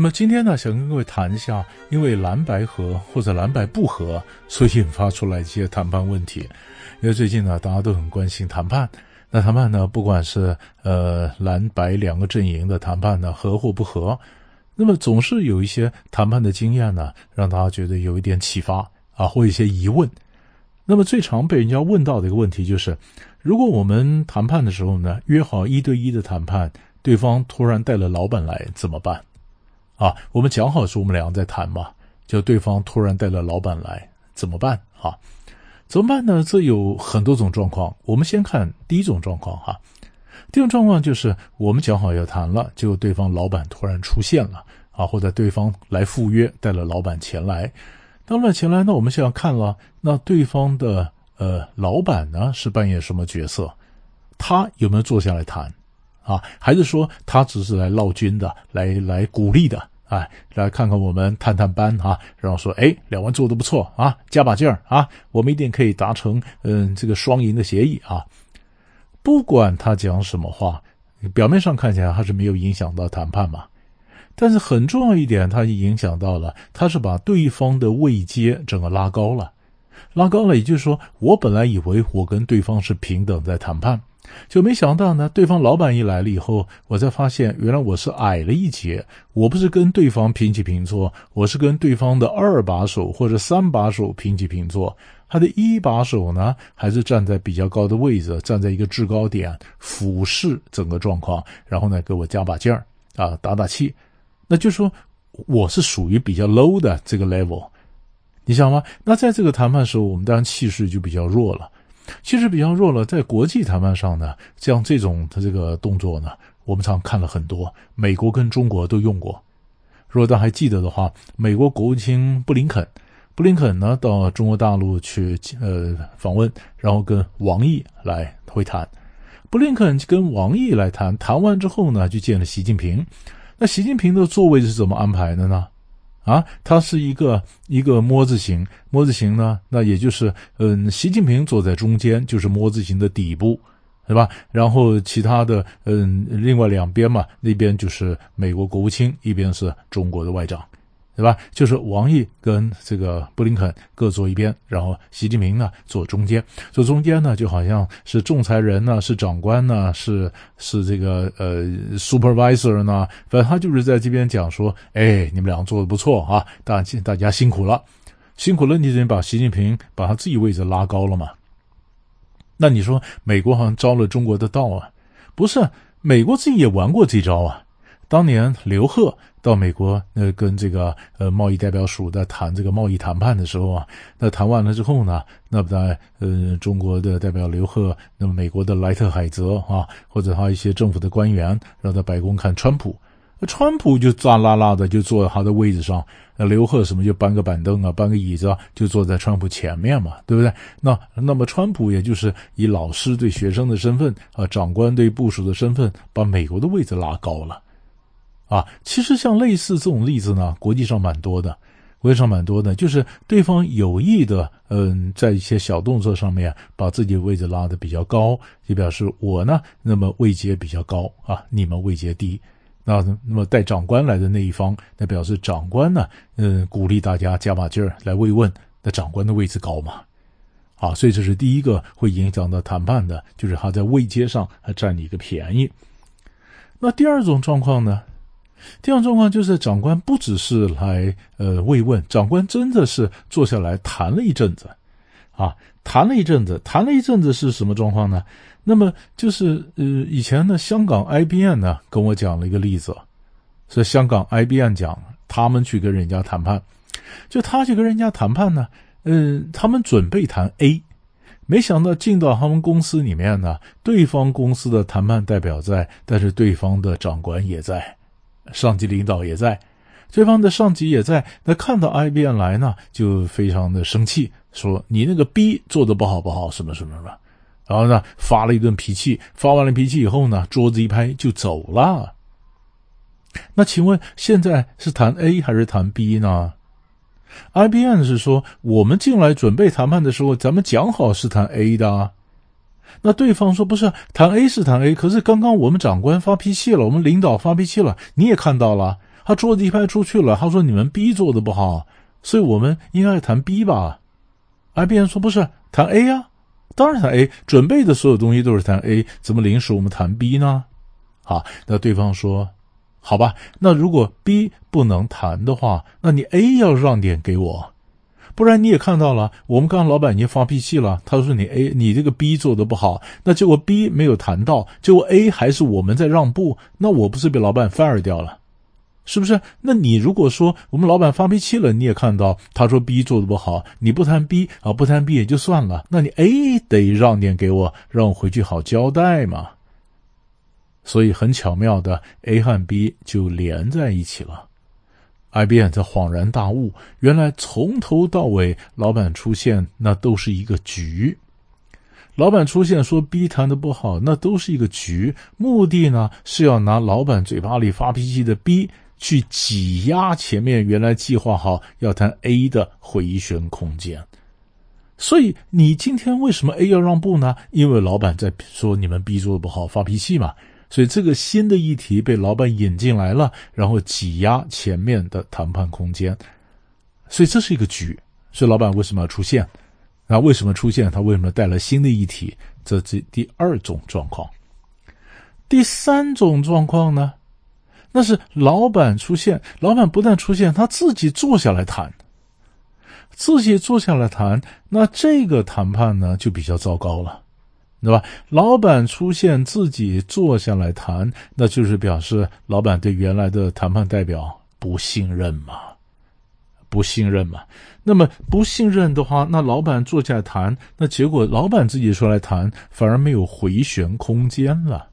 [0.00, 6.40] 那么今天呢，想跟各位谈一下，因为蓝白合或者蓝白不合所引发出来一些谈判问题。
[7.02, 8.88] 因为最近呢，大家都很关心谈判。
[9.28, 14.18] 那谈判呢，不管是呃蓝白两个阵营的谈判呢，合或不合，
[14.74, 18.78] 那么总是有一些谈判的经验呢，让大家觉得有一点启发
[19.14, 20.08] 啊，或一些疑问。
[20.86, 22.96] 那么最常被人家问到的一个问题就是，
[23.42, 26.72] 如果我们谈判的时候呢，约好一对一的谈判，
[27.02, 29.20] 对方突然带了老板来，怎么办？
[30.00, 31.90] 啊，我们讲好说我们两个在谈嘛，
[32.26, 34.80] 就对方突然带了老板来，怎么办？
[34.98, 35.12] 啊，
[35.86, 36.42] 怎么办呢？
[36.42, 37.94] 这有很多种状况。
[38.06, 39.78] 我们先看第一种状况哈。
[40.50, 47.70] 第一种状况就是我们讲好要谈了，结果对方老板突然出现了啊，或者对方来赴约，带了老板前来。
[48.24, 53.70] 当然前来，那我们现在看了，那对方的呃老板呢是扮演什么角色？
[54.38, 55.70] 他有没有坐下来谈？
[56.22, 59.89] 啊，还是说他只是来闹军的，来来鼓励的？
[60.10, 68.26] 哎，来看看我们探探班啊，然后说，哎，两位做的不错啊，加把劲儿啊，我们一定可以达成嗯这个双赢的协议啊。
[69.22, 70.82] 不管他讲什么话，
[71.32, 73.64] 表面上看起来他是没有影响到谈判嘛，
[74.34, 79.52] 但是很重要一点，他影响到了，他是把对方的位阶整个拉高了，
[80.12, 84.00] 拉高了，也就是说，我本来以为我跟对方是平等在谈判。
[84.48, 89.04] 就没想到呢，对方老板一来了以后，我才发现原来我是矮了一截。
[89.32, 94.96] 我不是跟对方平起平坐，我是跟对方的二把手或者三把手平起平坐。
[95.28, 103.94] 他的一把手呢，还是站在比较高的位置，站在一个制高点，俯视整个状况，然后呢，给我加把劲儿啊，打打气。
[104.48, 104.90] 那就说
[105.46, 107.64] 我是属于比较 low 的这个 level，
[108.44, 108.82] 你想吗？
[109.04, 111.70] 那在这个谈判时候，我们当然气势就比较弱了。
[112.22, 116.30] 其实比较弱了，在国际谈判上呢，像这种的这个动作呢，
[116.64, 119.42] 我们常看了很多，美国跟中国都用过。
[120.08, 122.86] 如果大家还记得的话，美国国务卿布林肯，
[123.34, 128.88] 布林肯呢到中国大陆去呃访问，然后跟王毅来会谈。
[129.48, 133.04] 布林肯跟王毅来谈，谈完之后呢，就见了习近平。
[133.58, 135.66] 那习近平的座位是怎么安排的呢？
[136.24, 143.58] 啊，它是一个一个摸字形，摸字形呢，那也就是，嗯，习近平坐在中间，就是摸字形的底部，
[144.06, 144.28] 对吧？
[144.52, 150.62] 然后其他的，嗯，另外两边嘛，那边就是美国国务卿，一边是中国的外长。
[151.20, 151.36] 对吧？
[151.52, 156.42] 就是王毅跟这个布林肯各坐一边，然后习近平呢坐中间。
[156.72, 161.62] 坐中间呢，就好像是仲裁人呢，是长官呢，是是这个呃
[161.98, 167.82] supervisor 呢，反正他就是在这边讲说，哎，你们两个做的不错啊，大家大家辛苦了，
[168.38, 171.28] 辛苦了，你这边把习近平把他自己位置拉高了嘛？
[172.56, 174.88] 那你说美国好像招了中国的道啊？
[175.34, 175.68] 不是，
[176.00, 177.64] 美国自己也玩过这招啊。
[178.10, 183.86] 当年刘鹤到美国，呃，跟这个呃贸易代表署在谈这个贸易谈判的时候啊，
[184.18, 192.96] 那谈完了之后呢，那不在呃中国的代表刘鹤，那么美国的莱特海泽啊， 或者他一些政府的官员，让他白宫看川普，
[193.46, 196.04] 川普就炸拉拉的就坐在他的位置上，
[196.36, 200.52] 那刘贺什么就搬个板凳啊，搬个椅子啊，就坐在川普前面嘛，对不对？
[200.80, 207.62] 那那么川普也就是以老师对学生的身份啊，长官对部署的身份，把美国的位置拉高了。
[208.50, 211.56] 啊，其实像类似这种例子呢，国际上蛮多的，
[212.00, 222.40] 国际上蛮多的，就是对方有意的，嗯，在一些小动作上面把自己位置拉得比较高，就表示我呢，那么位阶比较高啊，你们位阶低，
[222.82, 228.52] 那那么带长官来的那一方，那表示长官呢，嗯，鼓励大家加把劲儿来慰问，
[228.82, 230.00] 那长官的位置高嘛，
[230.74, 235.70] 啊，所以这是第一个会影响到谈判的，就是他在位阶上还占你一个便宜。
[236.80, 238.02] 那第二种状况呢？
[238.82, 244.68] 第二种状况就是长官不只是来呃慰问，长官真的是坐下来谈了一阵子，
[245.32, 245.54] 啊，
[245.84, 248.22] 谈了一阵子，谈了一阵子是什么状况呢？
[248.62, 252.94] 那么就是呃以前呢，香港 IBM 呢跟我讲了一个例子，
[253.68, 256.60] 是香港 IBM 讲他们去跟人家谈判，
[257.28, 258.66] 就他去跟人家谈判呢，
[259.04, 260.82] 嗯、他们准备谈 A，
[261.46, 267.96] 没想到进到他们公司里面呢，对方公司的谈判代表在，但是对方的长官也在。
[268.52, 269.58] 上级领导也在，
[270.12, 277.10] 对方的上级也在，那看到 IBM 来呢，就非常的生气，说你那个 B 做的不好不好，什么什么什么，
[277.66, 282.14] 然后呢发了一顿脾气，发完了脾气以后呢，桌子一拍就走了。
[283.54, 286.54] 那请问现在是谈 A 还是谈 B 呢
[287.52, 292.10] ？IBM 是说我们进来准备谈判的时候，咱们讲好是谈 A 的。
[293.02, 298.98] 那对方说不是，谈 A 是谈 A，可是刚刚我们长官发脾气了，我们领导发脾气了，你也看到了。
[299.24, 301.86] 他桌子一拍出去了，他说：“你们 B 做的不好，
[302.22, 304.00] 所以我们应该谈 B 吧
[304.74, 306.28] ？”IBM 说：“不是，谈 A 呀，
[306.74, 310.64] 当然谈 A，准备的所有东西都是谈 A，怎么临时我们谈 B 呢？”
[311.22, 312.48] 好，那对方说
[312.98, 317.69] ：“好吧，那如果 B 不能谈的话，那你 A 要让点给我，
[318.40, 328.38] 不然你也看到了，我们刚刚老板已经发脾气了，他说你 A 你这个 B 做的不好，那结果 B 没有谈到，结果 A 还是我们在让步，那我不是被老板 fire 掉了？”
[329.04, 329.38] 是不是？
[329.60, 339.50] 那你如果说我们老板发脾气了，你也看到他说 B 做的不好，你不谈 B 啊，不谈 B 也就算了，那你 A 得让点给我，让我回去好交代嘛。
[340.82, 344.46] 所以很巧妙的，A 和 B 就连在一起了。
[345.32, 351.16] IBM 才恍然大悟，原来从头到尾老板出现那都是一个局。
[352.14, 358.68] 老板出现说 B 谈的不好，那都是一个局，目的呢是要拿老板嘴巴里发脾气的 B。
[359.02, 363.98] 去挤压前面原来计划好要谈 A 的回旋空间，
[364.98, 367.34] 所以你今天为什么 A 要让步呢？
[367.50, 370.34] 因为老板在说你们 B 做的不好，发脾气嘛。
[370.70, 376.16] 所以这个新的议题被老板引进来了，然后挤压前面的谈判空间。
[377.08, 377.98] 所以这是一个局。
[378.32, 379.46] 所以老板为什么要出现？
[380.06, 380.90] 那为什么出现？
[380.90, 382.36] 他为什么带来新的议题？
[382.64, 384.30] 这是第二种状况。
[385.48, 387.12] 第三种状况呢？
[387.90, 391.92] 那是老板出现，老板不但出现，他自己坐下来谈，
[393.10, 397.20] 自己坐下来谈，那这个谈判呢就比较糟糕了，
[397.82, 398.02] 对吧？
[398.28, 405.54] 老板出现，自己坐下来谈，那就是表示老板对原来的谈判代表不信任嘛，
[406.68, 407.40] 不信任嘛。
[407.82, 414.86] 那么不信任的话，那老板坐下来谈，那结果老板自己出来谈，反而没有回旋空间了。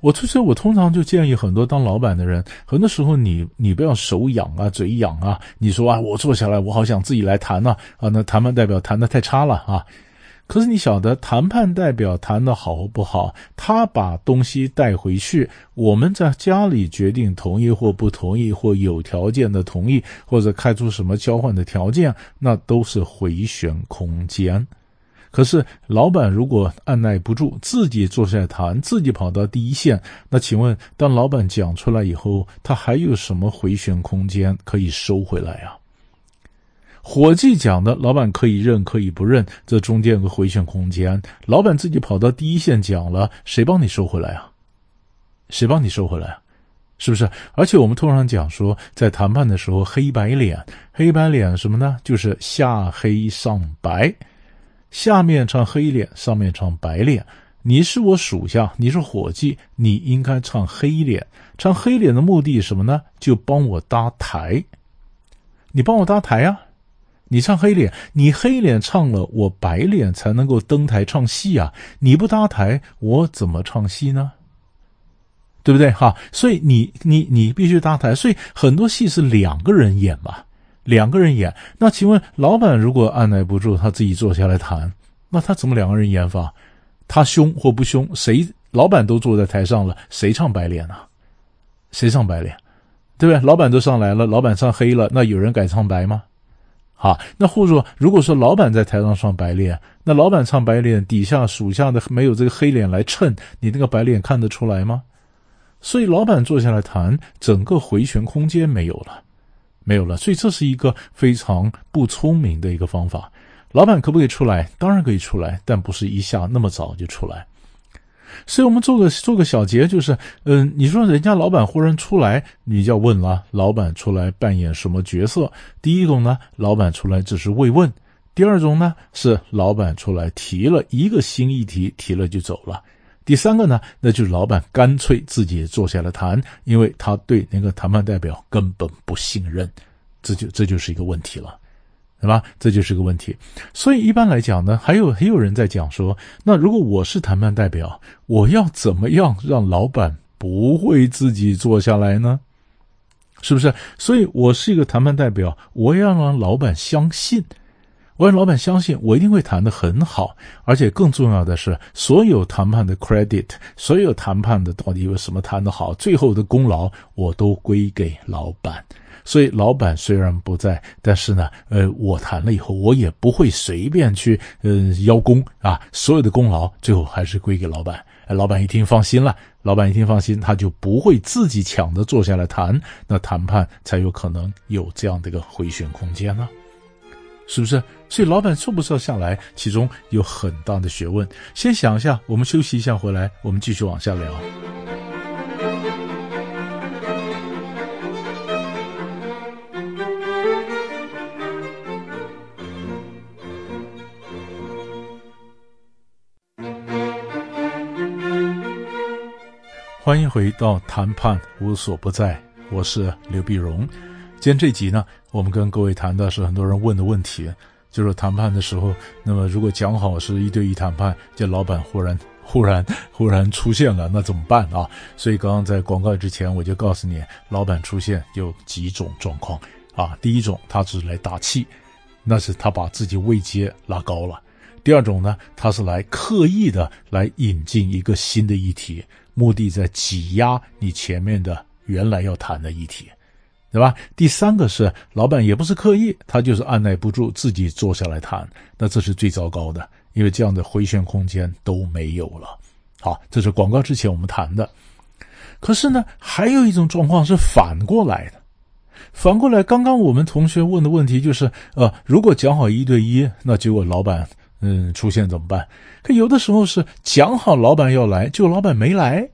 [0.00, 5.38] 我所以，我通常就建议很多当老板的人，很多时候你你不要手痒啊，嘴痒啊。
[5.58, 9.84] 你说啊，我坐下来，我好想自己来谈呐啊，那谈判代表谈的太差了啊。
[10.50, 24.66] 可是你晓得，谈判代表谈得好不好，他把东西带回去，我们在家里决定同意或不同意，或有条件的同意，或者开出什么交换的条件，那都是回旋空间。
[25.30, 35.78] 可是，老板如果按捺不住，自己坐下谈，自己跑到第一线，那请问，当老板讲出来以后，他还有什么回旋空间可以收回来啊？
[37.02, 41.20] 伙计讲的，老板可以认，可以不认，这中间有个回旋空间。
[41.46, 44.50] 老板自己跑到第一线讲了，谁帮你收回来啊？
[45.48, 46.38] 谁帮你收回来啊？
[46.98, 47.28] 是不是？
[47.52, 50.62] 而且我们通常讲说，在谈判的时候，黑白脸，
[50.92, 51.96] 黑白脸什么呢？
[52.04, 54.14] 就是下黑上白。
[54.90, 57.24] 下面唱黑脸，上面唱白脸。
[57.62, 61.26] 你是我属下，你是伙计，你应该唱黑脸。
[61.56, 63.00] 唱黑脸的目的什么呢？
[63.18, 64.62] 就帮我搭台。
[65.72, 66.60] 你帮我搭台啊！
[67.32, 71.72] 你唱黑脸，你黑脸唱了，我白脸才能够登台唱戏啊！
[72.00, 74.32] 你不搭台，我怎么唱戏呢？
[75.62, 75.92] 对不对？
[75.92, 78.16] 哈，所以你你你必须搭台。
[78.16, 80.38] 所以很多戏是两个人演嘛。
[80.82, 84.92] 两个人演，那请问老板如果按捺不住，他自己坐下来谈，
[85.28, 86.52] 那他怎么两个人演法？
[87.06, 88.08] 他凶或不凶？
[88.14, 88.48] 谁？
[88.72, 90.94] 老板都坐在台上了，谁唱白脸呢？
[91.92, 92.56] 谁唱白脸？
[93.18, 93.46] 对不对？
[93.46, 96.22] 老板都上来了，老板唱黑了，那有人敢唱白吗？
[97.02, 105.00] 好，那或者，如果说老板在台上唱白脸，那老板唱白脸，底下属下的没有这个黑脸来衬，你那个白脸看得出来吗？
[105.80, 109.22] 所以老板坐下来谈，整个回旋空间没有了。
[109.82, 113.32] 没有了，所以这是一个非常不聪明的一个方法。
[113.72, 114.68] 老板可不可以出来？
[114.76, 117.46] 当然可以出来，但不是一下那么早就出来。
[118.46, 125.50] 所以我们做个做个小结，就是，嗯，你说人家老板忽然出来，你就要问了：老板出来扮演什么角色？
[125.82, 127.88] 第一种呢，老板出来只是慰问；
[128.34, 132.82] 第二种呢，是老板出来提了一个新议题，提了就走了。
[133.24, 139.70] 第三个呢，那就是老板干脆自己坐下来谈，因为他对那个谈判代表根本不信任，
[140.22, 141.56] 这就这就是一个问题了，
[142.20, 142.42] 对吧？
[142.58, 143.36] 这就是个问题。
[143.72, 152.40] 所以一般来讲呢，还有还有人在讲说，那如果我是谈判代表，我要怎么样让老板不会自己坐下来呢？
[153.42, 153.72] 是不是？
[153.96, 157.42] 所以我是一个谈判代表，我要让老板相信，
[158.20, 163.46] 我让老板相信我一定会谈得很好，而且更重要的是，所有谈判的 credit，
[163.78, 168.84] 所有谈判的到底有什么谈得好，最后的功劳我都归给老板。
[169.24, 174.70] 所以老板虽然不在，但是呢，呃，我谈了以后，我也不会随便去呃
[175.06, 178.04] 邀功啊，所有的功劳最后还是归给老板。
[178.28, 186.46] 老板一听放心了，老板一听放心，他就不会自己抢着坐下来谈，那谈判才有可能有这样的一个回旋空间呢，
[187.52, 187.82] 是不是？
[188.08, 191.28] 所以老板坐不坐下来，其中有很大的学问。
[191.52, 194.32] 先想一下，我们休息一下，回来我们继续往下聊。
[210.04, 212.40] 欢迎回到谈判无所不在，
[212.70, 213.88] 我是刘必荣。
[214.40, 217.52] 今天这集呢，我们跟各位谈的是很多人问的问题，
[217.90, 222.82] 就是谈判的时候，那么如果讲好是一对一谈判，这老板忽然忽然
[223.12, 224.88] 忽然出现了，那怎么办啊？
[225.14, 229.60] 所以刚刚在广告之前，我就告诉你，老板出现有几种状况
[229.94, 230.16] 啊。
[230.22, 231.66] 第一种，他只是来打气，
[232.24, 234.40] 那是他把自己位阶拉高了；
[234.82, 239.04] 第二种呢，他是来刻意的来引进一个新的议题。
[239.34, 243.06] 目的在挤压你前面的原来要谈的议题，
[243.72, 243.94] 对吧？
[244.16, 252.58] 第三个是老板也不是刻意，他就是按捺不住自己坐下来谈，那这是最糟糕的，因为这样的回旋空间都没有了。
[253.00, 254.68] 好，这是广告之前我们谈的。
[255.60, 258.40] 可是呢，还有一种状况是反过来的，
[259.12, 264.28] 反过来，刚刚我们同学问的问题就是，呃，如果讲好一对一，那结果老板。
[264.62, 265.66] 嗯，出现怎么办？
[266.02, 269.26] 可有的时候是讲好老板要来，就老板没来，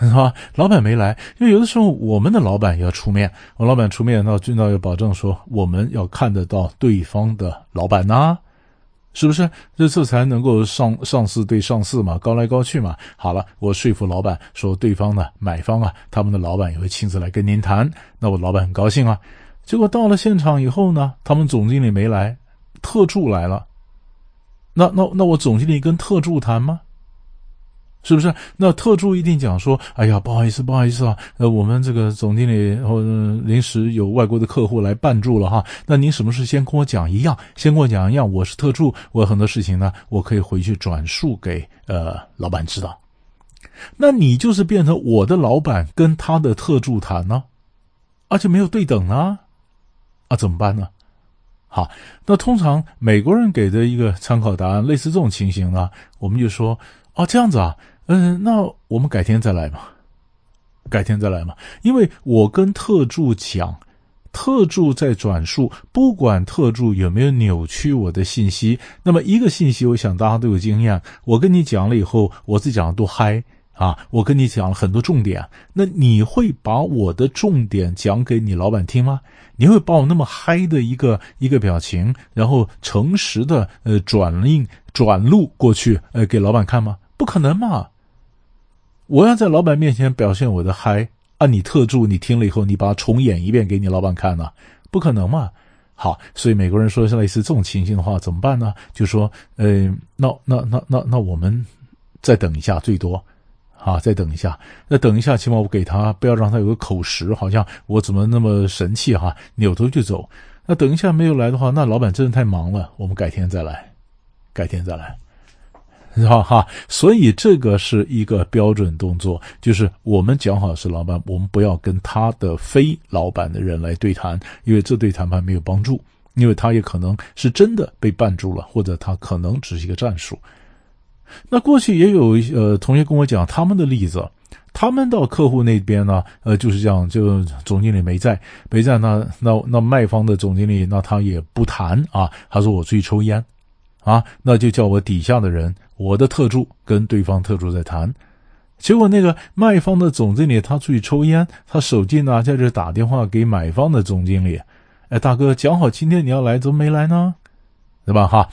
[0.00, 0.32] 是 吧？
[0.54, 8.38] 老板没来，因为有的时候我们的老板也要出面，我老板出面，那领导要保证说我们要看得到对方的老板呐，
[9.12, 9.50] 是不是？
[9.76, 12.96] 这这才能够上上司对上司嘛，高来高去嘛。
[13.16, 19.18] 好了，我说服老板说对方呢，买方啊，他们的老板也会亲自来跟您谈，那我老板很高兴啊。
[19.64, 22.36] 结果到了现场以后呢，他们总经理没来。
[22.80, 23.66] 特助来了，
[24.72, 26.80] 那那那我总经理跟特助谈吗？
[28.08, 28.34] 是不是？
[28.56, 35.62] 那特助一定讲说：“哎呀，不好意思，不好意思啊，呃，我们这个总经理或、呃、临时有外国的客户来办住了哈。
[35.84, 38.32] 那您什么事先跟我讲一样，先跟我讲一样。
[38.32, 42.98] 我是特助，我有很多事情呢，我可以回去转述给呃老板知道。
[43.98, 47.44] 那你就是变成我的老板跟他的特助谈呢，
[48.28, 49.38] 而且没有对等啊，
[50.28, 50.88] 啊，怎么办呢？”
[51.70, 51.90] 好，
[52.24, 56.76] 那通常美国人给的一个参考答案，类似这种情形呢，我们就说，
[57.12, 57.76] 哦，这样子啊，
[58.08, 59.80] 嗯，那我们改天再来嘛，
[60.90, 63.76] 改天再来嘛，因为我跟特助讲，
[64.32, 73.44] 特助在转述，不管特助有没有扭曲我的信息，那么一个信息，我想大家都有经验，我跟你讲了以后，我自己讲的多嗨。
[73.74, 79.20] 啊，我跟你讲了很多重点，那你会把我的重点讲给你老板听吗？
[79.54, 86.96] 你会把我那么嗨的一个一个表情，然后诚实的呃转印转录过去呃给老板看吗？
[87.16, 87.86] 不可能嘛！
[89.08, 94.50] 我要在老板面前表现我的嗨，啊，你特助你听了以后，你把它重演一遍给你老板看呢？
[94.90, 95.50] 不可能嘛！
[95.94, 98.72] 好，所以美国人说是类似这种情形的话怎么办呢？
[98.92, 101.66] 就说呃，那那那那那我们
[102.22, 103.22] 再等一下，最多。
[103.78, 110.28] 啊，再等一下，那等一下，起码我给他，不要让他有个口实，好像我怎么那么神气哈，扭头就走。
[110.66, 113.90] 那等一下没有来的话，那老板真的太忙了，我们改天再来，
[114.52, 115.16] 改天再来，
[116.20, 116.42] 是吧？
[116.42, 126.00] 哈，所以这个是一个标准动作，就是我们讲好是老板，我们不要跟他的非老板的人来对谈，因为这对谈判没有帮助，
[126.34, 130.36] 因为他也可能是真的被绊住了，或者他可能只是一个战术。
[131.48, 134.26] 那过去也有呃同学跟我讲他们的例子，
[134.72, 143.44] 他们到客户那边呢，呃就是这样，就总经理没在，没在那那那卖方的总经理那他也不谈啊，他说我出去抽烟，
[144.00, 148.10] 啊，那就叫我底下的人，我的特助跟对方特助在谈，
[148.78, 154.58] 结果那个卖方的总经理他出去抽烟，他手机呢在这打电话给买方的总经理，
[155.10, 157.34] 哎大哥讲好今天你要来，怎么没来呢？
[158.06, 158.48] 对吧哈？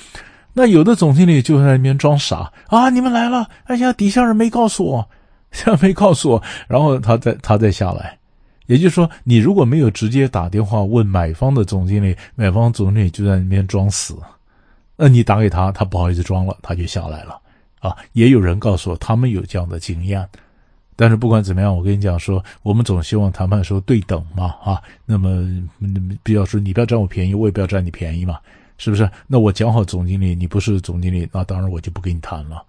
[0.57, 2.89] 那有的总经理就在那边装傻啊！
[2.89, 5.09] 你们来了，哎呀，底下人没告诉我，
[5.51, 8.17] 下 没告诉我，然后他再他再下来，
[8.65, 14.15] 也就是说，你如果没有直接打电话问买方的总经理，买方总经理就在那边装死，
[14.95, 17.39] 那你打给他，他不好意思装了，他就下来了
[17.79, 17.95] 啊！
[18.13, 20.27] 也有人告诉我，他们有这样的经验。
[20.95, 25.45] 但是不管怎么样，我跟你讲说，我们总希望谈判的时候对等嘛，啊，那么
[26.23, 28.39] 比较说你不要占我便宜，我也不要占你便宜嘛，
[28.77, 29.09] 是不是？
[29.27, 32.63] 那我讲好总经理，你不是总经理，那当然我就不跟你谈了，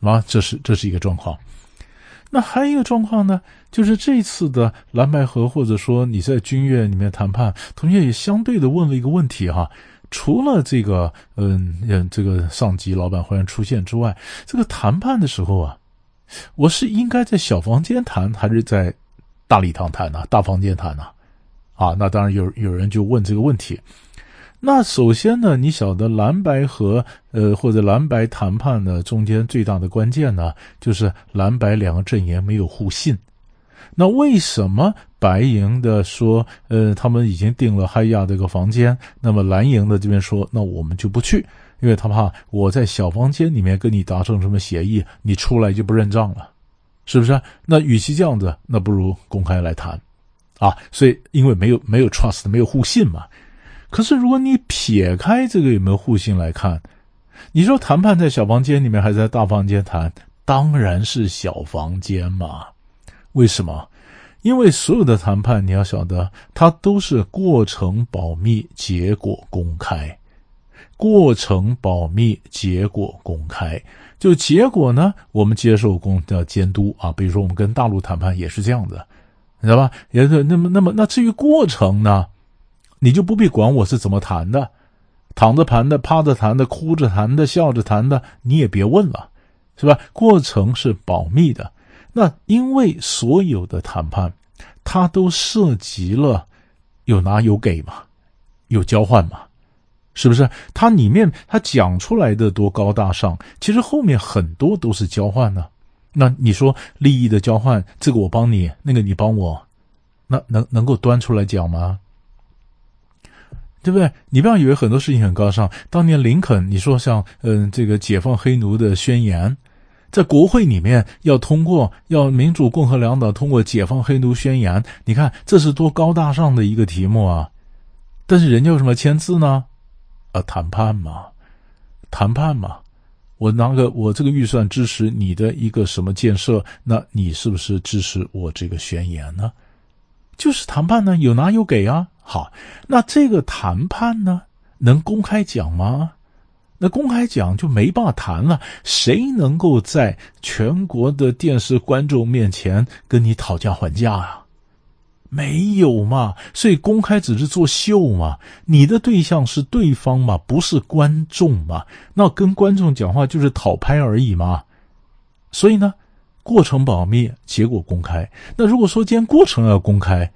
[0.00, 1.38] 啊，这是这是一个状况。
[2.32, 9.70] 那还有一个状况呢，就是这次的蓝白合，或者说你在军乐里面谈判，同学也相对的问了一个问题哈，
[10.10, 15.76] 除了这个嗯，这个上级老板忽然出现之外，这个谈判的时候啊，
[16.56, 18.92] 我是应该在小房间谈，还是在
[19.46, 20.24] 大礼堂谈呢？
[20.28, 21.04] 大房间谈呢？
[21.74, 23.80] 啊，那当然有有人就问这个问题。
[24.62, 27.02] 那首先呢，你晓得蓝白和，
[27.32, 33.16] 呃，或者蓝白谈判呢，中间最大的关键呢，就是蓝白两个阵营没有互信。
[34.00, 41.44] 那为什么白营的说，呃，他们已经订了嗨亚这个房间，那么蓝营的这边说，那我们就不去，
[41.80, 46.48] 因为他怕我在小房间里面跟你达成什么协议，你出来就不认账了，
[47.04, 47.38] 是不是？
[47.66, 50.00] 那与其这样子，那不如公开来谈，
[50.58, 53.24] 啊，所以因为没有没有 trust，没有互信嘛。
[53.90, 56.80] 可是，如果你撇开这个有没有互信来看，
[57.52, 60.10] 你说谈判在小房间里面还是在大房间谈？
[60.46, 62.64] 当然是小房间嘛。
[63.32, 63.88] 为什么？
[64.42, 70.16] 因为所有的谈判，你要晓得，它都是过程保密，结果公开。
[70.96, 73.82] 过程保密，结果公开。
[74.18, 77.12] 就结果呢，我们接受公的监督啊。
[77.12, 79.06] 比如说，我们跟大陆谈判也是这样的，
[79.60, 79.90] 你知道吧？
[80.10, 82.26] 也是那么那么，那至于过程呢？
[82.98, 84.70] 你就不必管我是怎么谈的，
[85.34, 89.28] 躺着谈的、趴着谈的、哭着谈的、笑着谈的，你也别问了，
[89.76, 89.98] 是吧？
[90.12, 91.72] 过程是保密的。
[92.12, 94.32] 那因为所有的谈判，
[94.82, 96.46] 它都涉及了
[97.04, 98.02] 有拿有给嘛，
[98.68, 99.40] 有交换嘛，
[100.14, 100.48] 是不是？
[100.74, 105.66] 它里面它讲出来的多高大上，其实后面很多都是交换呢。
[106.12, 109.60] 那你说利益的交换，这个我帮你，那个你帮我，
[110.26, 112.00] 那能能够端出来讲吗？
[113.82, 114.10] 对不对？
[114.28, 115.70] 你不要以为很多事情很高尚。
[115.88, 119.56] 当年林肯，你说像嗯这个解放黑奴的宣言，
[120.10, 127.50] 在国会里面要通过，要民主共和两党通过解放黑奴宣言，你看这是多高大上的一个题目啊！
[128.26, 129.64] 但是人家为什么签字呢？
[130.32, 131.26] 啊，谈判嘛，
[132.10, 132.78] 谈判嘛。
[133.38, 139.50] 我拿个我这个预算支持你的一个什么建设，那你是不是支持我这个宣言呢？
[140.36, 142.08] 就是谈判呢，有拿有给啊。
[142.22, 142.52] 好，
[142.86, 144.42] 那这个谈判呢，
[144.78, 146.12] 能公开讲吗？
[146.82, 148.58] 那公开讲就没办法谈了。
[148.84, 154.46] 谁能够在全国的电视观众面前跟你讨价还价啊？
[155.28, 156.34] 没有嘛。
[156.54, 158.38] 所以公开只是作秀嘛。
[158.64, 161.84] 你的对象是对方嘛，不是观众嘛。
[162.14, 164.64] 那跟观众讲话就是讨拍而已嘛。
[165.52, 165.92] 所以呢，
[166.42, 168.26] 过程保密，结果公开。
[168.56, 170.32] 那如果说今天过程要公开，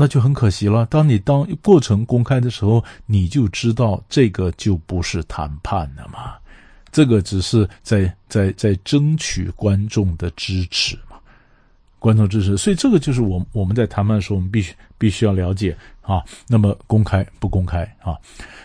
[0.00, 0.86] 那就很可惜了。
[0.86, 6.34] 当你当过程公开的时候，你就知道这个就不是谈判了嘛，
[6.92, 11.16] 这个只是在在在争取观众的支持嘛，
[11.98, 12.56] 观众支持。
[12.56, 16.22] 所以这个就是我我们在谈判的时候，我们必须必须要了解啊。
[16.46, 18.16] 那么公开不公开啊？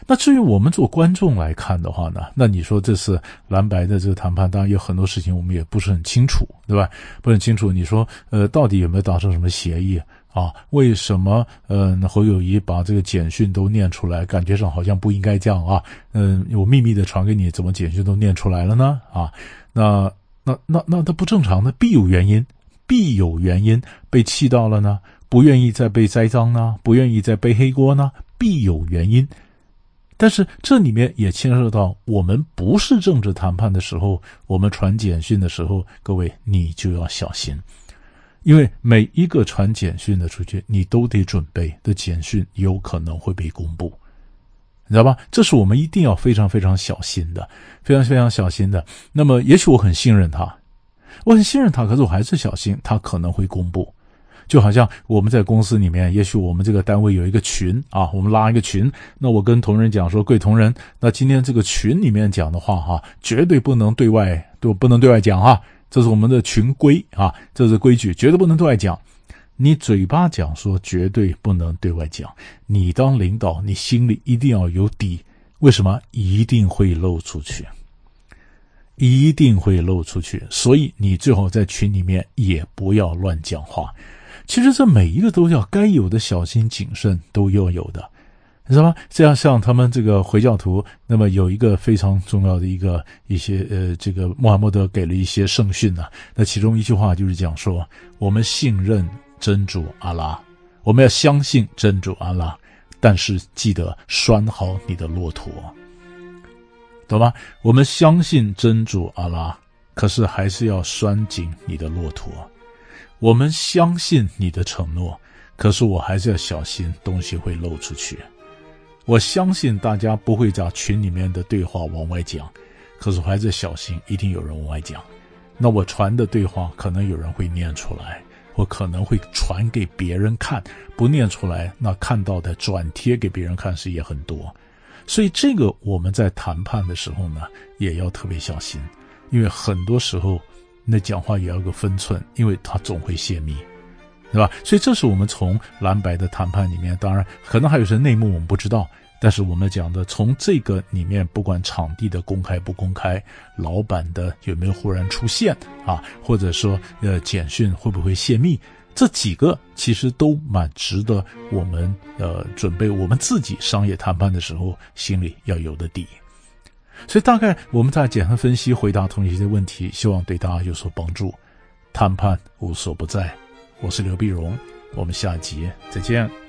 [0.05, 6.87] 那至于我们做观众来看的话呢，那你说这次蓝白的这个谈判，当然有很多事情我们也不是很清楚，对吧？
[7.23, 7.71] 不是很清楚。
[7.71, 9.99] 你说呃，到底有没有达成什么协议？
[10.33, 14.25] 啊，为什么嗯、呃、侯友谊把这个简讯都念出来？
[14.25, 15.81] 感觉上好像不应该这样啊。
[16.11, 18.99] 嗯，我秘密的传给你，怎么简讯都念出来了呢？
[19.13, 19.31] 啊，
[19.71, 20.11] 那
[20.43, 22.45] 那那那他不正常的，必有原因，
[22.87, 29.27] 必有原因，被气到了呢，不愿意再被栽赃呢，不愿意再背黑锅呢，必有原因。
[30.17, 37.57] 但是这里面也牵涉到，我们不是政治谈判的时候，我们传简讯的时候，各位你就要小心。
[38.43, 43.91] 因为每一个传简讯的出去，你都得准备的简讯有可能会被公布，
[44.87, 45.17] 你知道吧？
[45.31, 47.47] 这是我们一定要非常非常小心的，
[47.83, 48.85] 非常非常小心的。
[49.11, 50.55] 那么，也许我很信任他，
[51.23, 53.93] 我很信任他，可是我还是小心他可能会公布。
[54.45, 65.61] 就好像我们在公司里面，也许我们这个单位有一个群啊，我们拉一个群，那我跟同仁讲说，贵同仁，那今天这个群里面讲的话哈，绝对不能对外，都不能对外讲哈。
[65.93, 68.99] 这是我们的群规啊，这是规矩，绝对不能对外讲。
[69.55, 72.27] 你嘴巴讲说绝对不能对外讲，
[72.65, 75.23] 你当领导，你心里一定要有底。
[75.59, 76.01] 为什么？
[76.09, 77.63] 一定会漏出去，
[78.95, 80.41] 一定会漏出去。
[80.49, 83.93] 所以你最好在群里面也不要乱讲话。
[84.47, 88.09] 其实这每一个都要该有的小心谨慎都要有的。
[88.65, 88.95] 你知道吗？
[89.09, 96.07] 这样像他们这个回教徒，那么有一个非常重要的一个一些呃，这个穆罕默德给了一些圣训呐。
[96.33, 97.85] 那其中一句话就是讲说：
[98.19, 100.39] 我们信任真主阿拉，
[100.83, 102.57] 我们要相信真主阿拉，
[103.01, 105.51] 但是记得拴好你的骆驼，
[107.05, 107.33] 懂吗？
[107.63, 109.57] 我们相信真主阿拉，
[109.93, 112.31] 可是还是要拴紧你的骆驼。
[113.19, 115.19] 我们相信你的承诺，
[115.57, 118.17] 可是我还是要小心东西会漏出去。
[119.05, 122.49] 我相信大家不会在群里面的对话往外讲，
[122.99, 125.03] 可是我还是小心，一定有人往外讲。
[125.57, 128.23] 那我传的对话可能有人会念出来，
[128.55, 130.63] 我可能会传给别人看，
[130.95, 134.53] 不念出来，那看到的转贴给别人看是也很多。
[135.05, 137.41] 所以这个我们在谈判的时候呢，
[137.79, 138.81] 也要特别小心，
[139.31, 140.39] 因为很多时候
[140.85, 143.57] 那讲话也要有个分寸，因为他总会泄密。
[144.33, 144.51] 对吧？
[144.65, 148.89] 所以这是我们从蓝白的谈判里面，当然可能还有些内幕我们不知道，
[149.21, 153.23] 但是我们讲的从这个里面，不管场地的公开不公开，
[153.55, 158.59] 老板的有没有忽然出现啊，或者说呃简讯会不会泄密，
[158.95, 166.07] 这几个其实都蛮值得我们呃准备我们自己商业谈判的时候心里要有的底。
[167.07, 171.33] 所以大概我们在简单分析回答同学的问题，希望对大家有所帮助。
[171.91, 173.42] 谈判无所不在。
[173.81, 174.57] 我是刘碧荣，
[174.95, 176.42] 我们下集再见。